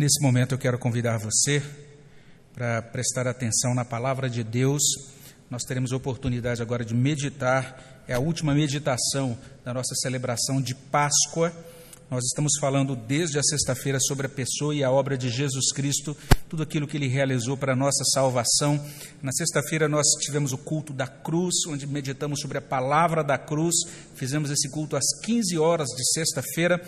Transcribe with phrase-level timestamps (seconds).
[0.00, 1.62] Nesse momento eu quero convidar você
[2.54, 4.80] para prestar atenção na palavra de Deus.
[5.50, 11.52] Nós teremos oportunidade agora de meditar, é a última meditação da nossa celebração de Páscoa.
[12.10, 16.16] Nós estamos falando desde a sexta-feira sobre a pessoa e a obra de Jesus Cristo,
[16.48, 18.82] tudo aquilo que ele realizou para a nossa salvação.
[19.22, 23.74] Na sexta-feira nós tivemos o culto da cruz, onde meditamos sobre a palavra da cruz.
[24.14, 26.82] Fizemos esse culto às 15 horas de sexta-feira.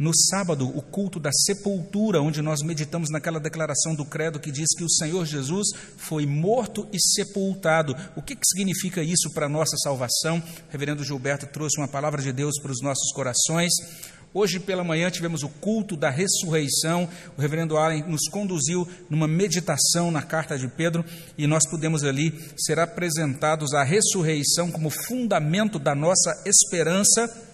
[0.00, 4.68] No sábado, o culto da sepultura, onde nós meditamos naquela declaração do credo que diz
[4.74, 5.66] que o Senhor Jesus
[5.98, 7.94] foi morto e sepultado.
[8.16, 10.38] O que, que significa isso para a nossa salvação?
[10.38, 13.70] O reverendo Gilberto trouxe uma palavra de Deus para os nossos corações.
[14.32, 17.06] Hoje pela manhã tivemos o culto da ressurreição.
[17.36, 21.04] O reverendo Allen nos conduziu numa meditação na carta de Pedro
[21.36, 27.49] e nós pudemos ali ser apresentados à ressurreição como fundamento da nossa esperança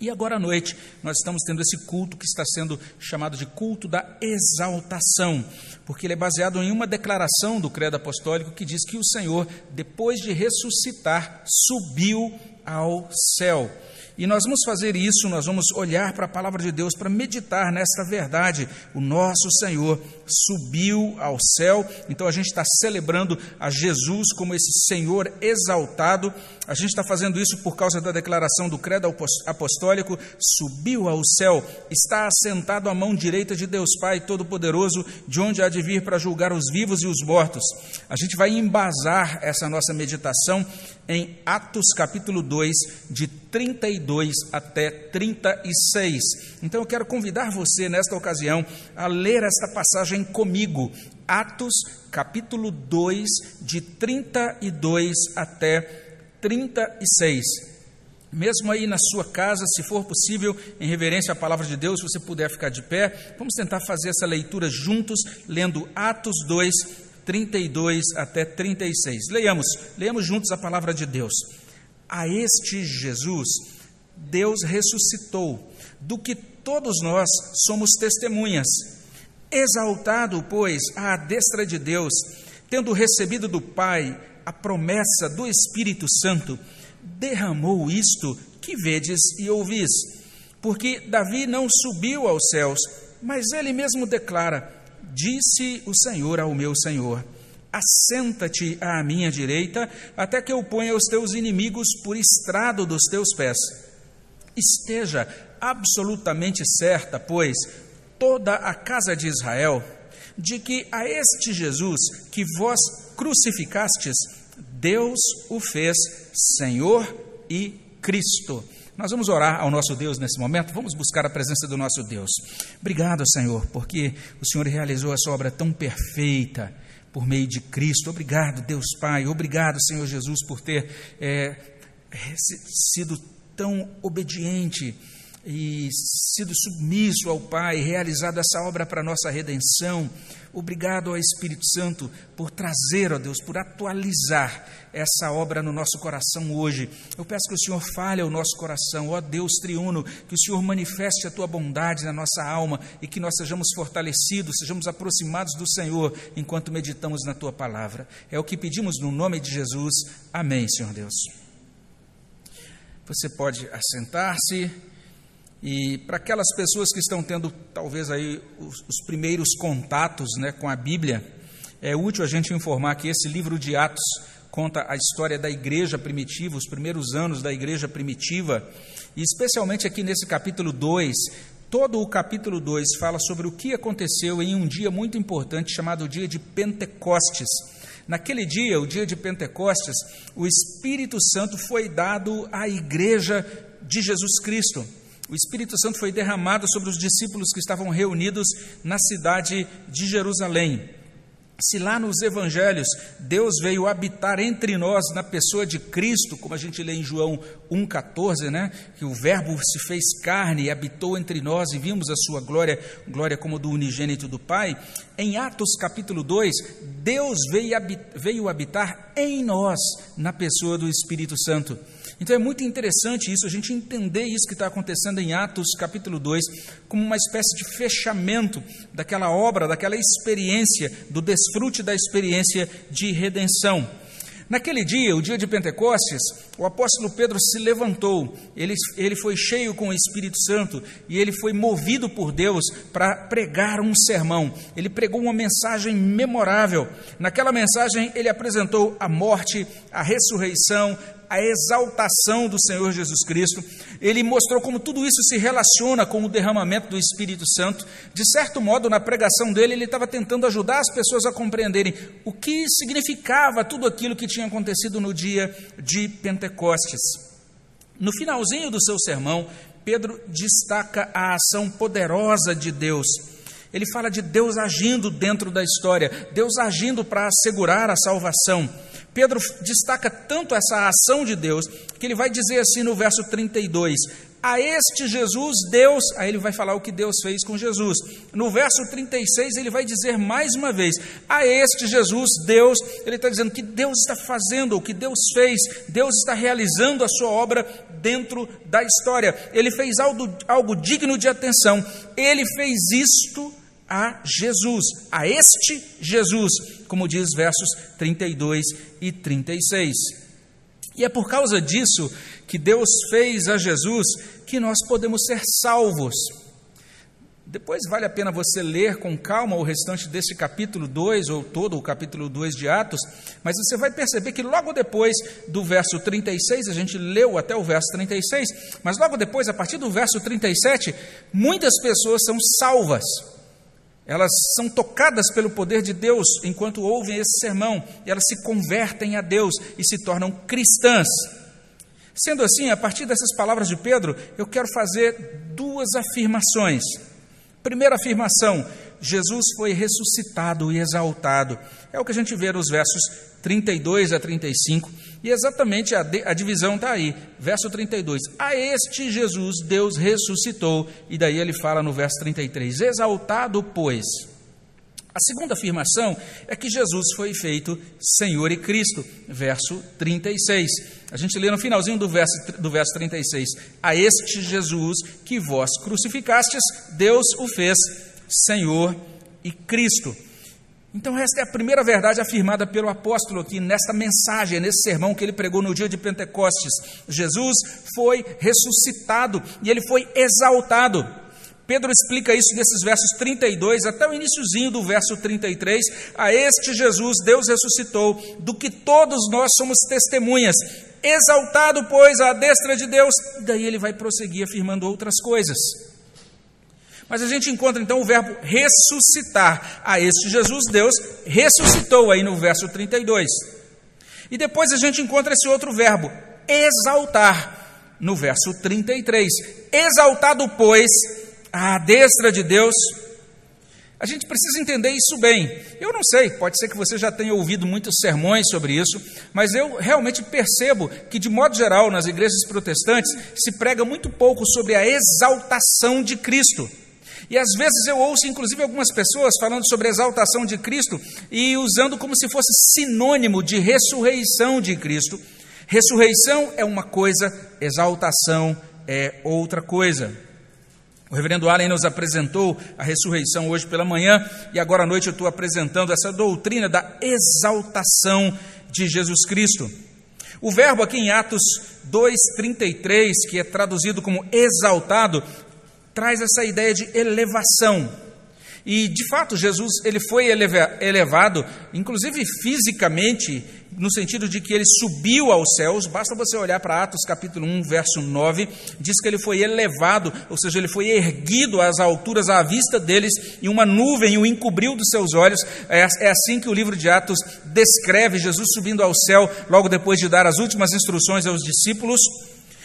[0.00, 3.86] e agora à noite, nós estamos tendo esse culto que está sendo chamado de culto
[3.86, 5.44] da exaltação,
[5.86, 9.46] porque ele é baseado em uma declaração do Credo Apostólico que diz que o Senhor,
[9.70, 13.70] depois de ressuscitar, subiu ao céu.
[14.16, 17.72] E nós vamos fazer isso, nós vamos olhar para a palavra de Deus para meditar
[17.72, 18.68] nesta verdade.
[18.94, 24.86] O nosso Senhor subiu ao céu, então a gente está celebrando a Jesus como esse
[24.86, 26.32] Senhor exaltado.
[26.66, 29.12] A gente está fazendo isso por causa da declaração do credo
[29.46, 35.60] apostólico: subiu ao céu, está assentado à mão direita de Deus Pai Todo-Poderoso, de onde
[35.60, 37.64] há de vir para julgar os vivos e os mortos.
[38.08, 40.64] A gente vai embasar essa nossa meditação
[41.08, 42.72] em Atos capítulo 2,
[43.10, 46.20] de 32 até 36.
[46.60, 50.90] Então eu quero convidar você, nesta ocasião, a ler esta passagem comigo.
[51.28, 51.72] Atos
[52.10, 53.28] capítulo 2,
[53.60, 55.82] de 32 até
[56.40, 57.44] 36.
[58.32, 62.08] Mesmo aí na sua casa, se for possível, em reverência à palavra de Deus, se
[62.08, 66.74] você puder ficar de pé, vamos tentar fazer essa leitura juntos, lendo Atos 2,
[67.24, 69.28] 32 até 36.
[69.30, 71.32] Leiamos, leiamos juntos a palavra de Deus.
[72.08, 73.48] A este Jesus,
[74.16, 77.28] Deus ressuscitou, do que todos nós
[77.66, 78.66] somos testemunhas.
[79.50, 82.12] Exaltado, pois, à destra de Deus,
[82.68, 86.58] tendo recebido do Pai a promessa do Espírito Santo,
[87.02, 89.90] derramou isto que vedes e ouvis.
[90.60, 92.78] Porque Davi não subiu aos céus,
[93.22, 94.72] mas ele mesmo declara:
[95.12, 97.24] Disse o Senhor ao meu Senhor:
[97.74, 103.34] Assenta-te à minha direita, até que eu ponha os teus inimigos por estrado dos teus
[103.36, 103.56] pés.
[104.56, 105.26] Esteja
[105.60, 107.56] absolutamente certa, pois,
[108.16, 109.82] toda a casa de Israel,
[110.38, 111.98] de que a este Jesus
[112.30, 112.78] que vós
[113.16, 114.14] crucificastes,
[114.74, 115.18] Deus
[115.50, 115.96] o fez
[116.32, 117.12] Senhor
[117.50, 117.70] e
[118.00, 118.62] Cristo.
[118.96, 122.30] Nós vamos orar ao nosso Deus nesse momento, vamos buscar a presença do nosso Deus.
[122.80, 126.72] Obrigado, Senhor, porque o Senhor realizou essa obra tão perfeita
[127.14, 128.10] por meio de Cristo.
[128.10, 129.24] Obrigado, Deus Pai.
[129.24, 131.56] Obrigado, Senhor Jesus, por ter é,
[132.92, 133.16] sido
[133.56, 134.92] tão obediente
[135.46, 140.10] e sido submisso ao Pai, realizado essa obra para nossa redenção.
[140.54, 146.54] Obrigado ao Espírito Santo por trazer, ó Deus, por atualizar essa obra no nosso coração
[146.54, 146.88] hoje.
[147.18, 150.62] Eu peço que o Senhor fale ao nosso coração, ó Deus triuno, que o Senhor
[150.62, 155.68] manifeste a tua bondade na nossa alma e que nós sejamos fortalecidos, sejamos aproximados do
[155.68, 158.06] Senhor enquanto meditamos na tua palavra.
[158.30, 159.92] É o que pedimos no nome de Jesus.
[160.32, 161.14] Amém, Senhor Deus.
[163.06, 164.93] Você pode assentar-se.
[165.66, 170.68] E para aquelas pessoas que estão tendo talvez aí os, os, primeiros contatos né, com
[170.68, 171.24] a Bíblia,
[171.80, 174.04] é útil a gente informar que esse livro de Atos
[174.50, 178.62] conta a história da igreja primitiva, os primeiros anos da igreja primitiva,
[179.16, 181.14] e especialmente aqui nesse capítulo 2,
[181.70, 186.06] todo o capítulo 2 fala sobre o que aconteceu em um dia muito importante chamado
[186.06, 187.48] dia de Pentecostes.
[188.06, 189.96] Naquele dia, o dia de Pentecostes,
[190.36, 193.46] o Espírito Santo foi dado à igreja
[193.80, 194.86] de Jesus Cristo
[195.28, 198.46] o Espírito Santo foi derramado sobre os discípulos que estavam reunidos
[198.82, 200.90] na cidade de Jerusalém.
[201.60, 202.86] Se lá nos evangelhos
[203.20, 207.38] Deus veio habitar entre nós na pessoa de Cristo, como a gente lê em João
[207.70, 208.70] 1,14, né?
[208.98, 212.78] que o Verbo se fez carne e habitou entre nós e vimos a sua glória,
[213.08, 214.76] glória como do unigênito do Pai,
[215.16, 216.52] em Atos capítulo 2,
[217.02, 217.38] Deus
[218.16, 219.78] veio habitar em nós
[220.18, 221.78] na pessoa do Espírito Santo.
[222.24, 226.18] Então é muito interessante isso, a gente entender isso que está acontecendo em Atos capítulo
[226.18, 226.42] 2,
[226.88, 228.62] como uma espécie de fechamento
[228.94, 233.86] daquela obra, daquela experiência, do desfrute da experiência de redenção.
[234.48, 236.20] Naquele dia, o dia de Pentecostes,
[236.58, 241.32] o apóstolo Pedro se levantou, ele, ele foi cheio com o Espírito Santo e ele
[241.32, 244.52] foi movido por Deus para pregar um sermão.
[244.76, 246.86] Ele pregou uma mensagem memorável.
[247.18, 250.96] Naquela mensagem, ele apresentou a morte, a ressurreição,
[251.28, 253.62] a exaltação do Senhor Jesus Cristo.
[254.00, 257.86] Ele mostrou como tudo isso se relaciona com o derramamento do Espírito Santo.
[258.12, 261.94] De certo modo, na pregação dele, ele estava tentando ajudar as pessoas a compreenderem
[262.24, 267.00] o que significava tudo aquilo que tinha acontecido no dia de Pentecostes.
[267.98, 269.48] No finalzinho do seu sermão,
[269.84, 273.06] Pedro destaca a ação poderosa de Deus.
[273.72, 278.68] Ele fala de Deus agindo dentro da história, Deus agindo para assegurar a salvação.
[279.14, 281.66] Pedro destaca tanto essa ação de Deus
[281.98, 283.94] que ele vai dizer assim no verso 32:
[284.42, 287.96] A este Jesus, Deus, aí ele vai falar o que Deus fez com Jesus.
[288.32, 290.96] No verso 36, ele vai dizer mais uma vez:
[291.28, 292.76] A este Jesus, Deus,
[293.06, 297.08] ele está dizendo que Deus está fazendo, o que Deus fez, Deus está realizando a
[297.08, 297.64] sua obra
[298.02, 299.32] dentro da história.
[299.52, 301.84] Ele fez algo, algo digno de atenção,
[302.16, 303.54] ele fez isto
[303.94, 306.50] a Jesus, a este Jesus,
[306.88, 308.64] como diz versos 32
[309.00, 309.94] e 36.
[310.96, 312.12] E é por causa disso
[312.48, 314.04] que Deus fez a Jesus
[314.48, 316.12] que nós podemos ser salvos.
[317.46, 321.78] Depois vale a pena você ler com calma o restante desse capítulo 2, ou todo
[321.78, 323.00] o capítulo 2 de Atos,
[323.44, 325.14] mas você vai perceber que logo depois
[325.46, 328.48] do verso 36, a gente leu até o verso 36,
[328.82, 330.92] mas logo depois, a partir do verso 37,
[331.32, 333.04] muitas pessoas são salvas.
[334.06, 339.16] Elas são tocadas pelo poder de Deus enquanto ouvem esse sermão, e elas se convertem
[339.16, 341.08] a Deus e se tornam cristãs.
[342.14, 346.82] Sendo assim, a partir dessas palavras de Pedro, eu quero fazer duas afirmações.
[347.62, 348.64] Primeira afirmação:
[349.00, 351.58] Jesus foi ressuscitado e exaltado.
[351.92, 353.02] É o que a gente vê nos versos
[353.42, 354.90] 32 a 35,
[355.24, 357.14] e exatamente a, a divisão está aí.
[357.38, 363.62] Verso 32: A este Jesus Deus ressuscitou, e daí ele fala no verso 33: Exaltado,
[363.62, 364.04] pois.
[365.14, 366.16] A segunda afirmação
[366.48, 370.68] é que Jesus foi feito Senhor e Cristo, verso 36.
[371.10, 373.48] A gente lê no finalzinho do verso, do verso 36.
[373.80, 376.60] A este Jesus que vós crucificastes,
[376.98, 377.78] Deus o fez
[378.28, 378.94] Senhor
[379.44, 380.14] e Cristo.
[380.94, 385.24] Então, esta é a primeira verdade afirmada pelo apóstolo aqui nesta mensagem, nesse sermão que
[385.24, 386.72] ele pregou no dia de Pentecostes.
[387.08, 387.56] Jesus
[387.96, 391.04] foi ressuscitado e ele foi exaltado.
[391.66, 395.82] Pedro explica isso nesses versos 32 até o iníciozinho do verso 33.
[396.14, 400.54] A este Jesus Deus ressuscitou, do que todos nós somos testemunhas.
[401.02, 403.12] Exaltado, pois, à destra de Deus.
[403.40, 405.56] E daí ele vai prosseguir afirmando outras coisas.
[407.14, 409.82] Mas a gente encontra então o verbo ressuscitar.
[409.84, 410.92] A este Jesus, Deus
[411.24, 413.28] ressuscitou aí no verso 32.
[414.32, 416.10] E depois a gente encontra esse outro verbo,
[416.48, 419.30] exaltar, no verso 33.
[419.70, 420.90] Exaltado, pois,
[421.52, 422.74] à destra de Deus.
[424.00, 425.56] A gente precisa entender isso bem.
[425.80, 429.00] Eu não sei, pode ser que você já tenha ouvido muitos sermões sobre isso,
[429.32, 434.44] mas eu realmente percebo que, de modo geral, nas igrejas protestantes, se prega muito pouco
[434.44, 436.68] sobre a exaltação de Cristo.
[437.30, 441.00] E às vezes eu ouço, inclusive, algumas pessoas falando sobre a exaltação de Cristo
[441.30, 445.18] e usando como se fosse sinônimo de ressurreição de Cristo.
[445.66, 448.56] Ressurreição é uma coisa, exaltação
[448.86, 450.14] é outra coisa.
[451.10, 455.12] O reverendo Allen nos apresentou a ressurreição hoje pela manhã e agora à noite eu
[455.12, 458.36] estou apresentando essa doutrina da exaltação
[458.70, 459.70] de Jesus Cristo.
[460.40, 461.40] O verbo aqui em Atos
[461.90, 465.22] 2,33, que é traduzido como exaltado,
[465.94, 467.88] traz essa ideia de elevação.
[468.66, 470.26] E, de fato, Jesus ele foi
[470.80, 473.44] elevado, inclusive fisicamente,
[473.76, 475.86] no sentido de que ele subiu aos céus.
[475.86, 478.48] Basta você olhar para Atos capítulo 1, verso 9,
[478.80, 483.12] diz que ele foi elevado, ou seja, ele foi erguido às alturas à vista deles,
[483.42, 485.40] e uma nuvem o encobriu dos seus olhos.
[485.68, 489.98] É, é assim que o livro de Atos descreve Jesus subindo ao céu, logo depois
[489.98, 492.00] de dar as últimas instruções aos discípulos.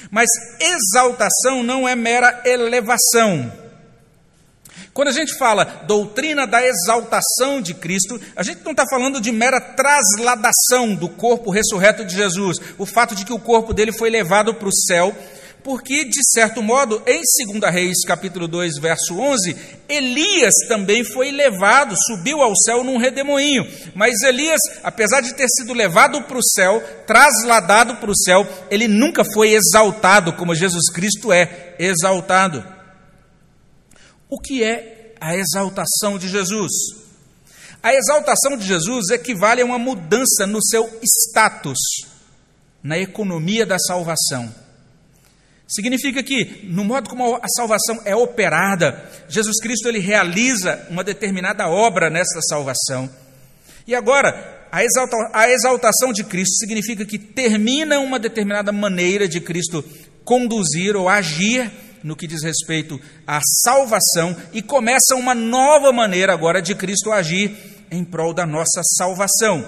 [0.09, 3.51] Mas exaltação não é mera elevação.
[4.93, 9.31] Quando a gente fala doutrina da exaltação de Cristo, a gente não está falando de
[9.31, 14.09] mera trasladação do corpo ressurreto de Jesus, o fato de que o corpo dele foi
[14.09, 15.15] levado para o céu
[15.63, 17.21] porque, de certo modo, em
[17.59, 19.55] 2 Reis, capítulo 2, verso 11,
[19.89, 23.67] Elias também foi levado, subiu ao céu num redemoinho.
[23.93, 28.87] Mas Elias, apesar de ter sido levado para o céu, trasladado para o céu, ele
[28.87, 32.65] nunca foi exaltado como Jesus Cristo é exaltado.
[34.29, 36.71] O que é a exaltação de Jesus?
[37.83, 41.77] A exaltação de Jesus equivale a uma mudança no seu status
[42.81, 44.53] na economia da salvação.
[45.69, 51.69] Significa que, no modo como a salvação é operada, Jesus Cristo ele realiza uma determinada
[51.69, 53.07] obra nessa salvação.
[53.85, 59.39] E agora, a, exalta, a exaltação de Cristo significa que termina uma determinada maneira de
[59.39, 59.85] Cristo
[60.25, 61.71] conduzir ou agir
[62.03, 67.55] no que diz respeito à salvação e começa uma nova maneira agora de Cristo agir
[67.91, 69.65] em prol da nossa salvação.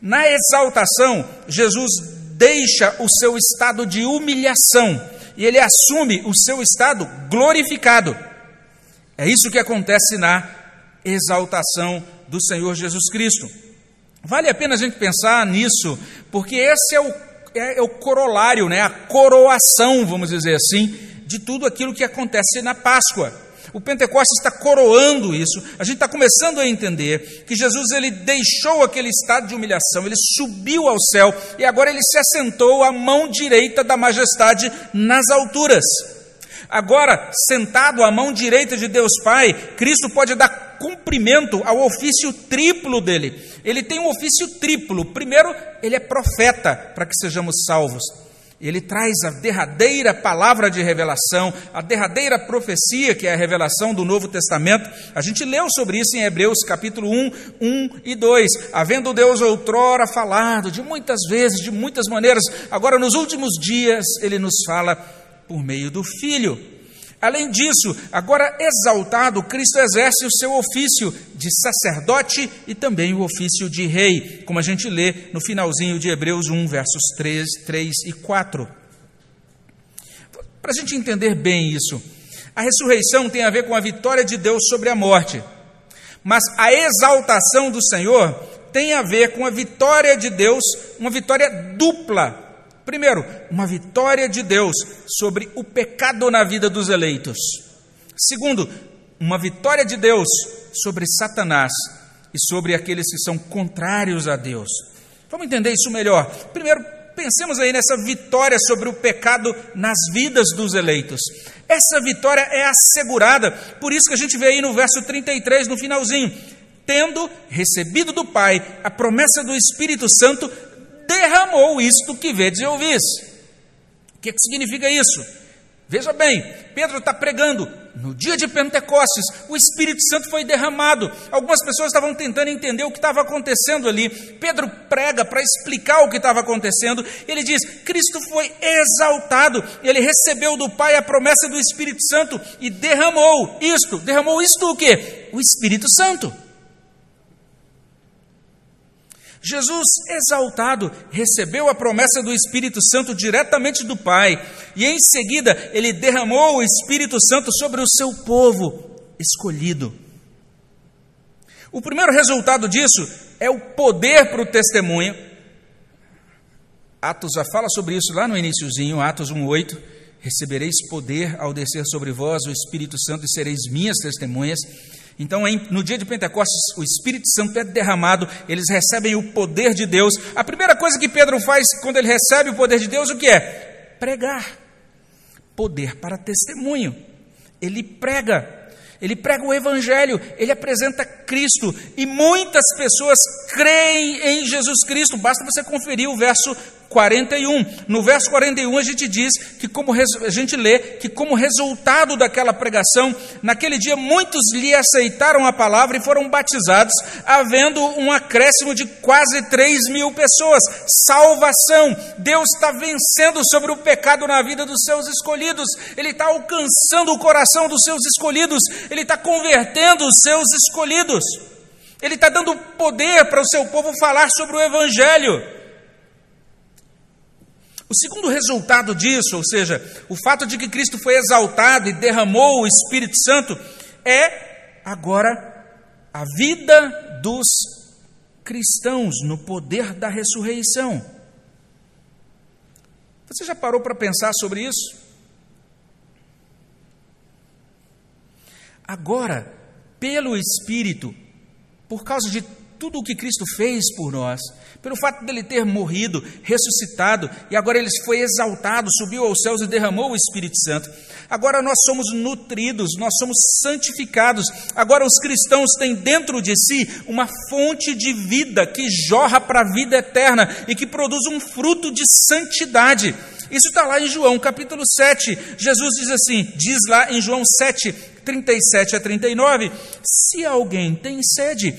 [0.00, 4.98] Na exaltação, Jesus deixa o seu estado de humilhação
[5.36, 8.16] e ele assume o seu estado glorificado.
[9.16, 10.48] É isso que acontece na
[11.04, 13.46] exaltação do Senhor Jesus Cristo.
[14.24, 15.98] Vale a pena a gente pensar nisso,
[16.30, 17.14] porque esse é o,
[17.54, 20.86] é, é o corolário, né, a coroação, vamos dizer assim,
[21.26, 23.32] de tudo aquilo que acontece na Páscoa.
[23.72, 25.62] O Pentecostes está coroando isso.
[25.78, 30.16] A gente está começando a entender que Jesus ele deixou aquele estado de humilhação, ele
[30.36, 35.84] subiu ao céu e agora ele se assentou à mão direita da majestade nas alturas.
[36.68, 43.00] Agora, sentado à mão direita de Deus Pai, Cristo pode dar cumprimento ao ofício triplo
[43.00, 43.42] dele.
[43.64, 45.04] Ele tem um ofício triplo.
[45.06, 48.02] Primeiro, ele é profeta para que sejamos salvos.
[48.60, 54.04] Ele traz a derradeira palavra de revelação, a derradeira profecia, que é a revelação do
[54.04, 54.90] Novo Testamento.
[55.14, 58.50] A gente leu sobre isso em Hebreus capítulo 1, 1 e 2.
[58.72, 64.38] Havendo Deus outrora falado de muitas vezes, de muitas maneiras, agora nos últimos dias ele
[64.38, 64.94] nos fala
[65.48, 66.79] por meio do Filho.
[67.20, 73.68] Além disso, agora exaltado, Cristo exerce o seu ofício de sacerdote e também o ofício
[73.68, 78.12] de rei, como a gente lê no finalzinho de Hebreus 1, versos 3, 3 e
[78.12, 78.66] 4.
[80.62, 82.02] Para a gente entender bem isso,
[82.56, 85.42] a ressurreição tem a ver com a vitória de Deus sobre a morte,
[86.24, 88.32] mas a exaltação do Senhor
[88.72, 90.62] tem a ver com a vitória de Deus,
[90.98, 92.49] uma vitória dupla
[92.84, 94.74] Primeiro, uma vitória de Deus
[95.06, 97.36] sobre o pecado na vida dos eleitos.
[98.16, 98.68] Segundo,
[99.18, 100.26] uma vitória de Deus
[100.72, 101.70] sobre Satanás
[102.32, 104.68] e sobre aqueles que são contrários a Deus.
[105.30, 106.24] Vamos entender isso melhor.
[106.52, 106.84] Primeiro,
[107.14, 111.20] pensemos aí nessa vitória sobre o pecado nas vidas dos eleitos.
[111.68, 115.78] Essa vitória é assegurada, por isso que a gente vê aí no verso 33, no
[115.78, 116.32] finalzinho.
[116.86, 120.50] Tendo recebido do Pai a promessa do Espírito Santo,
[121.10, 123.02] derramou isto que vedes e ouvis.
[124.16, 125.40] O que, que significa isso?
[125.88, 126.40] Veja bem,
[126.72, 127.68] Pedro está pregando.
[127.96, 131.10] No dia de Pentecostes, o Espírito Santo foi derramado.
[131.32, 134.08] Algumas pessoas estavam tentando entender o que estava acontecendo ali.
[134.08, 137.04] Pedro prega para explicar o que estava acontecendo.
[137.26, 142.70] Ele diz: Cristo foi exaltado, ele recebeu do Pai a promessa do Espírito Santo e
[142.70, 143.98] derramou isto.
[143.98, 145.28] Derramou isto o quê?
[145.32, 146.32] O Espírito Santo.
[149.42, 154.40] Jesus, exaltado, recebeu a promessa do Espírito Santo diretamente do Pai,
[154.76, 159.94] e em seguida ele derramou o Espírito Santo sobre o seu povo escolhido.
[161.72, 165.14] O primeiro resultado disso é o poder para o testemunho.
[167.00, 169.80] Atos já fala sobre isso lá no iníciozinho, Atos 1:8.
[170.20, 174.58] Recebereis poder ao descer sobre vós o Espírito Santo e sereis minhas testemunhas.
[175.20, 179.84] Então, no dia de Pentecostes, o Espírito Santo é derramado, eles recebem o poder de
[179.84, 180.14] Deus.
[180.34, 183.28] A primeira coisa que Pedro faz quando ele recebe o poder de Deus, o que
[183.28, 183.96] é?
[184.00, 184.58] Pregar.
[185.54, 186.96] Poder para testemunho.
[187.60, 188.70] Ele prega.
[188.98, 193.18] Ele prega o Evangelho, ele apresenta Cristo, e muitas pessoas
[193.52, 195.18] creem em Jesus Cristo.
[195.18, 196.56] Basta você conferir o verso
[196.90, 197.64] 41.
[197.86, 202.52] No verso 41 a gente diz que como a gente lê que como resultado daquela
[202.52, 206.92] pregação, naquele dia muitos lhe aceitaram a palavra e foram batizados,
[207.24, 210.62] havendo um acréscimo de quase 3 mil pessoas.
[211.06, 211.96] Salvação!
[212.18, 215.68] Deus está vencendo sobre o pecado na vida dos seus escolhidos.
[215.96, 218.60] Ele está alcançando o coração dos seus escolhidos.
[218.90, 221.22] Ele está convertendo os seus escolhidos.
[222.02, 225.59] Ele está dando poder para o seu povo falar sobre o Evangelho.
[227.90, 232.62] O segundo resultado disso, ou seja, o fato de que Cristo foi exaltado e derramou
[232.62, 233.58] o Espírito Santo,
[234.04, 235.34] é agora
[236.14, 237.48] a vida dos
[238.44, 241.04] cristãos no poder da ressurreição.
[243.26, 244.96] Você já parou para pensar sobre isso?
[248.86, 249.52] Agora,
[249.98, 251.12] pelo Espírito,
[251.88, 252.42] por causa de
[252.80, 254.40] tudo o que Cristo fez por nós,
[254.80, 259.66] pelo fato dele ter morrido, ressuscitado e agora ele foi exaltado, subiu aos céus e
[259.66, 260.90] derramou o Espírito Santo.
[261.28, 264.46] Agora nós somos nutridos, nós somos santificados.
[264.74, 269.72] Agora os cristãos têm dentro de si uma fonte de vida que jorra para a
[269.74, 273.14] vida eterna e que produz um fruto de santidade.
[273.50, 275.38] Isso está lá em João capítulo 7.
[275.58, 277.94] Jesus diz assim: diz lá em João 7,
[278.30, 279.72] 37 a 39:
[280.04, 281.74] Se alguém tem sede,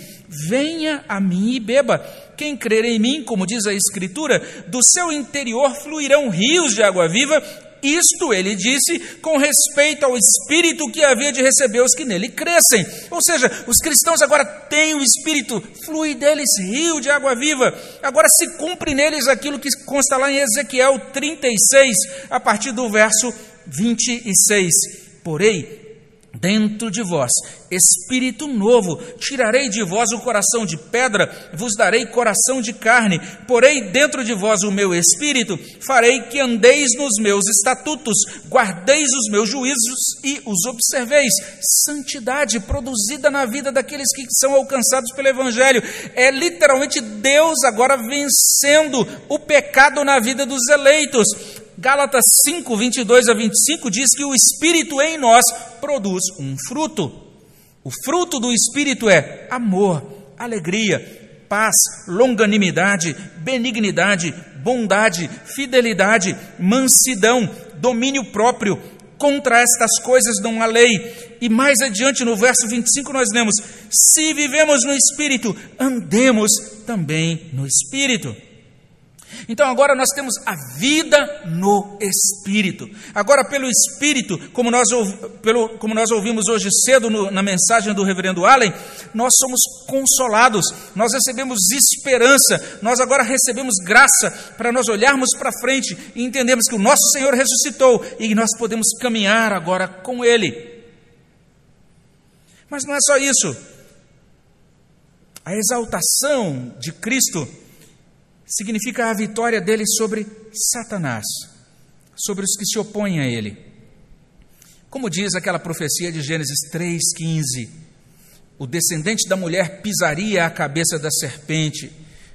[0.50, 2.00] venha a mim e beba.
[2.36, 7.08] Quem crer em mim, como diz a Escritura, do seu interior fluirão rios de água
[7.08, 7.42] viva.
[7.84, 12.86] Isto ele disse com respeito ao Espírito que havia de receber os que nele crescem.
[13.10, 17.74] Ou seja, os cristãos agora têm o Espírito, flui deles rio de água viva.
[18.04, 21.96] Agora se cumpre neles aquilo que consta lá em Ezequiel 36,
[22.30, 23.34] a partir do verso
[23.66, 24.72] 26.
[25.24, 25.81] Porém,
[26.34, 27.32] dentro de vós
[27.72, 28.98] espírito novo.
[29.18, 33.20] Tirarei de vós o coração de pedra, vos darei coração de carne.
[33.48, 38.18] Porei dentro de vós o meu espírito, farei que andeis nos meus estatutos,
[38.50, 41.32] guardeis os meus juízos e os observeis.
[41.86, 45.82] Santidade produzida na vida daqueles que são alcançados pelo Evangelho.
[46.14, 51.28] É literalmente Deus agora vencendo o pecado na vida dos eleitos.
[51.82, 55.42] Gálatas 5, 22 a 25 diz que o Espírito em nós
[55.80, 57.12] produz um fruto.
[57.84, 60.04] O fruto do Espírito é amor,
[60.38, 61.74] alegria, paz,
[62.08, 64.32] longanimidade, benignidade,
[64.64, 68.80] bondade, fidelidade, mansidão, domínio próprio.
[69.18, 71.36] Contra estas coisas não há lei.
[71.42, 73.56] E mais adiante, no verso 25, nós lemos:
[73.90, 76.52] Se vivemos no Espírito, andemos
[76.86, 78.36] também no Espírito.
[79.48, 82.90] Então agora nós temos a vida no Espírito.
[83.14, 84.88] Agora, pelo Espírito, como nós,
[85.42, 88.74] pelo, como nós ouvimos hoje cedo no, na mensagem do reverendo Allen,
[89.14, 95.98] nós somos consolados, nós recebemos esperança, nós agora recebemos graça para nós olharmos para frente
[96.16, 100.72] e entendermos que o nosso Senhor ressuscitou e nós podemos caminhar agora com Ele.
[102.70, 103.56] Mas não é só isso.
[105.44, 107.48] A exaltação de Cristo
[108.52, 111.26] significa a vitória dele sobre Satanás,
[112.16, 113.58] sobre os que se opõem a ele.
[114.90, 117.70] Como diz aquela profecia de Gênesis 3,15:
[118.60, 121.92] o descendente da mulher pisaria a cabeça da serpente,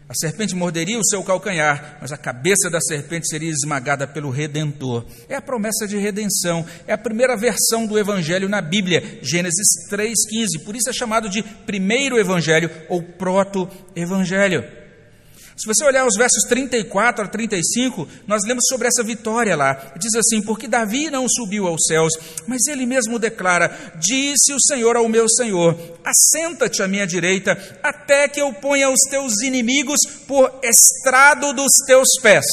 [0.08, 5.04] a serpente morderia o seu calcanhar, mas a cabeça da serpente seria esmagada pelo Redentor.
[5.28, 10.64] É a promessa de redenção, é a primeira versão do Evangelho na Bíblia, Gênesis 3,15.
[10.64, 14.85] Por isso é chamado de primeiro Evangelho ou proto-Evangelho.
[15.56, 19.94] Se você olhar os versos 34 a 35, nós lemos sobre essa vitória lá.
[19.98, 22.12] Diz assim: Porque Davi não subiu aos céus,
[22.46, 28.28] mas ele mesmo declara: Disse o Senhor ao meu Senhor: Assenta-te à minha direita, até
[28.28, 32.44] que eu ponha os teus inimigos por estrado dos teus pés.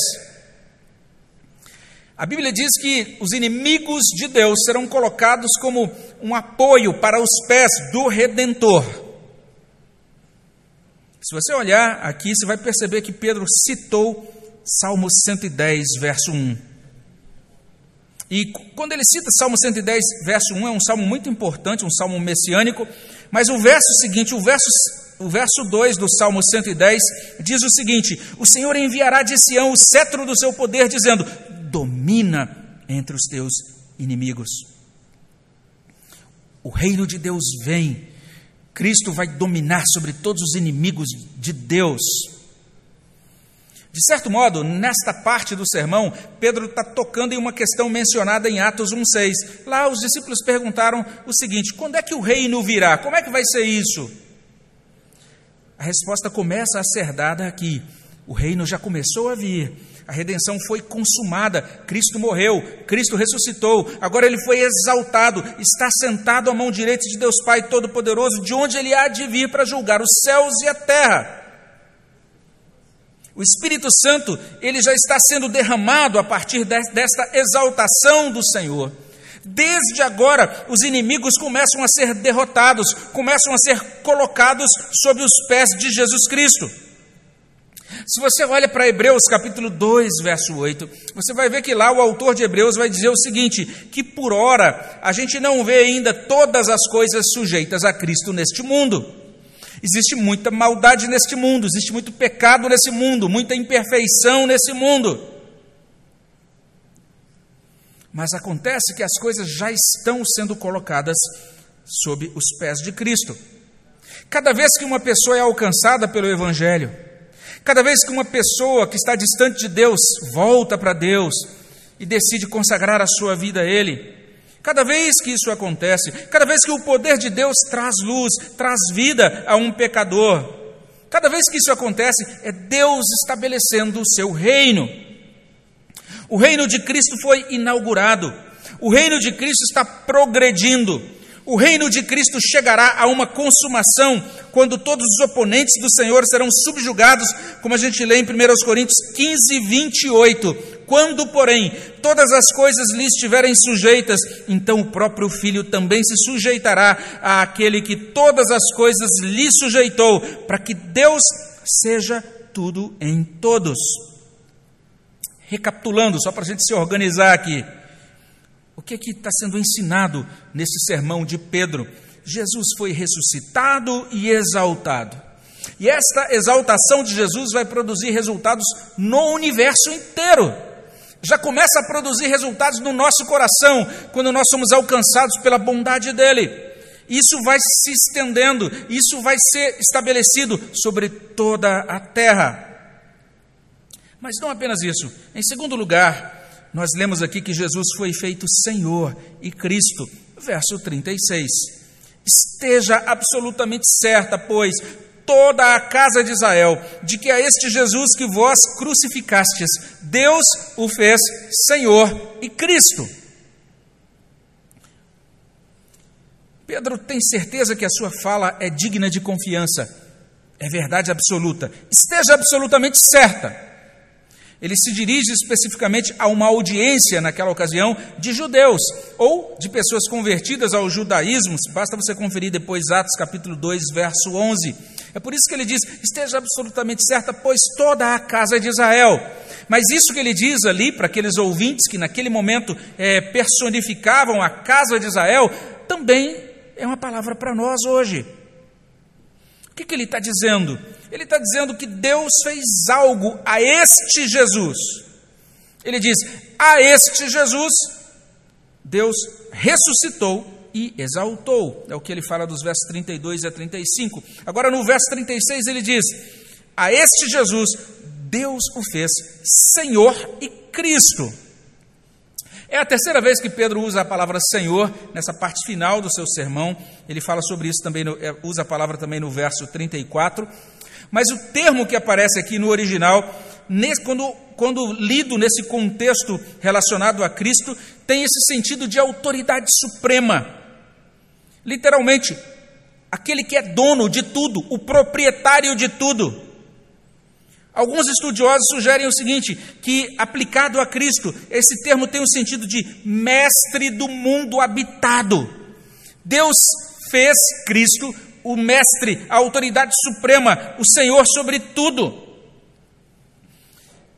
[2.15, 7.29] A Bíblia diz que os inimigos de Deus serão colocados como um apoio para os
[7.49, 9.02] pés do Redentor.
[11.23, 16.57] Se você olhar aqui, você vai perceber que Pedro citou Salmo 110, verso 1.
[18.29, 22.19] E quando ele cita Salmo 110, verso 1, é um salmo muito importante, um salmo
[22.19, 22.85] messiânico,
[23.31, 24.65] mas o verso seguinte, o verso,
[25.19, 27.01] o verso 2 do Salmo 110,
[27.39, 31.25] diz o seguinte: O Senhor enviará de Sião o cetro do seu poder, dizendo:
[31.69, 33.53] Domina entre os teus
[33.97, 34.49] inimigos.
[36.61, 38.12] O reino de Deus vem
[38.73, 41.07] Cristo vai dominar sobre todos os inimigos
[41.37, 42.01] de Deus.
[43.91, 48.59] De certo modo, nesta parte do sermão, Pedro está tocando em uma questão mencionada em
[48.59, 49.67] Atos 1,6.
[49.67, 52.97] Lá os discípulos perguntaram o seguinte: quando é que o reino virá?
[52.97, 54.09] Como é que vai ser isso?
[55.77, 57.83] A resposta começa a ser dada aqui.
[58.25, 59.73] O reino já começou a vir
[60.07, 66.53] a redenção foi consumada, Cristo morreu, Cristo ressuscitou, agora ele foi exaltado, está sentado à
[66.53, 70.09] mão direita de Deus Pai Todo-Poderoso, de onde ele há de vir para julgar os
[70.23, 71.41] céus e a terra.
[73.35, 78.91] O Espírito Santo, ele já está sendo derramado a partir desta exaltação do Senhor.
[79.45, 84.69] Desde agora, os inimigos começam a ser derrotados, começam a ser colocados
[85.01, 86.82] sob os pés de Jesus Cristo.
[88.05, 92.01] Se você olha para Hebreus capítulo 2, verso 8, você vai ver que lá o
[92.01, 96.13] autor de Hebreus vai dizer o seguinte: que por ora a gente não vê ainda
[96.13, 99.23] todas as coisas sujeitas a Cristo neste mundo.
[99.81, 105.33] Existe muita maldade neste mundo, existe muito pecado nesse mundo, muita imperfeição nesse mundo.
[108.13, 111.17] Mas acontece que as coisas já estão sendo colocadas
[111.83, 113.35] sob os pés de Cristo.
[114.29, 116.91] Cada vez que uma pessoa é alcançada pelo Evangelho,
[117.63, 119.99] Cada vez que uma pessoa que está distante de Deus
[120.33, 121.33] volta para Deus
[121.99, 124.23] e decide consagrar a sua vida a Ele,
[124.63, 128.79] Cada vez que isso acontece, cada vez que o poder de Deus traz luz, traz
[128.93, 130.53] vida a um pecador,
[131.09, 134.89] cada vez que isso acontece, é Deus estabelecendo o seu reino.
[136.29, 138.33] O reino de Cristo foi inaugurado,
[138.79, 141.01] o reino de Cristo está progredindo.
[141.45, 146.47] O reino de Cristo chegará a uma consumação quando todos os oponentes do Senhor serão
[146.49, 147.27] subjugados,
[147.61, 148.27] como a gente lê em 1
[148.63, 150.53] Coríntios 15, 28.
[150.85, 156.97] Quando, porém, todas as coisas lhe estiverem sujeitas, então o próprio Filho também se sujeitará
[157.21, 161.21] àquele que todas as coisas lhe sujeitou, para que Deus
[161.65, 163.77] seja tudo em todos.
[165.47, 167.65] Recapitulando, só para a gente se organizar aqui.
[168.75, 171.87] O que é que está sendo ensinado nesse sermão de Pedro?
[172.25, 175.21] Jesus foi ressuscitado e exaltado.
[175.79, 178.65] E esta exaltação de Jesus vai produzir resultados
[178.97, 180.53] no universo inteiro.
[181.21, 186.51] Já começa a produzir resultados no nosso coração, quando nós somos alcançados pela bondade dele.
[187.07, 192.69] Isso vai se estendendo, isso vai ser estabelecido sobre toda a terra.
[194.19, 195.11] Mas não apenas isso.
[195.35, 196.42] Em segundo lugar,
[196.73, 200.09] nós lemos aqui que Jesus foi feito Senhor e Cristo.
[200.37, 201.47] Verso 36.
[202.25, 204.73] Esteja absolutamente certa, pois,
[205.25, 209.69] toda a casa de Israel, de que a este Jesus que vós crucificastes,
[210.01, 211.19] Deus o fez
[211.67, 213.07] Senhor e Cristo.
[216.65, 219.87] Pedro tem certeza que a sua fala é digna de confiança,
[220.59, 221.71] é verdade absoluta.
[221.91, 223.72] Esteja absolutamente certa
[224.63, 228.81] ele se dirige especificamente a uma audiência, naquela ocasião, de judeus
[229.17, 231.57] ou de pessoas convertidas ao judaísmo.
[231.73, 234.73] Basta você conferir depois Atos capítulo 2, verso 11.
[235.13, 239.19] É por isso que ele diz: esteja absolutamente certa, pois toda a casa de Israel.
[239.67, 244.49] Mas isso que ele diz ali, para aqueles ouvintes que naquele momento é, personificavam a
[244.49, 245.51] casa de Israel,
[245.89, 246.37] também
[246.77, 248.25] é uma palavra para nós hoje.
[249.73, 250.79] O que, que ele está dizendo?
[251.11, 254.77] Ele está dizendo que Deus fez algo a este Jesus.
[255.83, 256.15] Ele diz:
[256.59, 257.73] a este Jesus,
[258.85, 259.15] Deus
[259.51, 261.87] ressuscitou e exaltou.
[261.89, 264.23] É o que ele fala dos versos 32 a 35.
[264.45, 266.05] Agora, no verso 36, ele diz:
[266.77, 267.69] A este Jesus,
[268.29, 269.11] Deus o fez
[269.73, 271.42] Senhor e Cristo.
[272.73, 276.25] É a terceira vez que Pedro usa a palavra Senhor nessa parte final do seu
[276.25, 276.75] sermão.
[277.07, 280.47] Ele fala sobre isso também, é, usa a palavra também no verso 34.
[281.11, 283.31] Mas o termo que aparece aqui no original,
[284.03, 290.43] quando, quando lido nesse contexto relacionado a Cristo, tem esse sentido de autoridade suprema.
[291.63, 292.35] Literalmente,
[293.11, 296.41] aquele que é dono de tudo, o proprietário de tudo.
[297.73, 302.85] Alguns estudiosos sugerem o seguinte: que aplicado a Cristo, esse termo tem o sentido de
[303.03, 305.49] mestre do mundo habitado.
[306.23, 306.55] Deus
[307.09, 307.33] fez
[307.65, 312.21] Cristo o mestre, a autoridade suprema, o Senhor sobre tudo.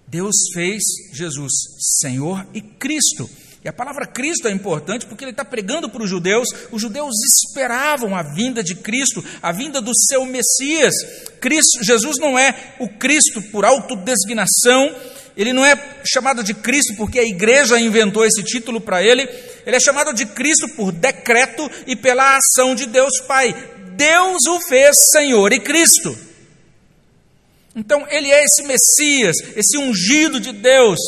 [0.07, 0.81] Deus fez
[1.13, 1.51] Jesus
[1.99, 3.29] Senhor e Cristo.
[3.65, 6.47] E a palavra Cristo é importante porque ele está pregando para os judeus.
[6.71, 10.93] Os judeus esperavam a vinda de Cristo, a vinda do seu Messias.
[11.41, 14.95] Cristo, Jesus não é o Cristo por autodesignação,
[15.35, 15.75] ele não é
[16.05, 19.27] chamado de Cristo porque a igreja inventou esse título para ele,
[19.65, 23.51] ele é chamado de Cristo por decreto e pela ação de Deus Pai.
[23.95, 26.15] Deus o fez Senhor e Cristo.
[27.75, 30.99] Então, ele é esse Messias, esse ungido de Deus.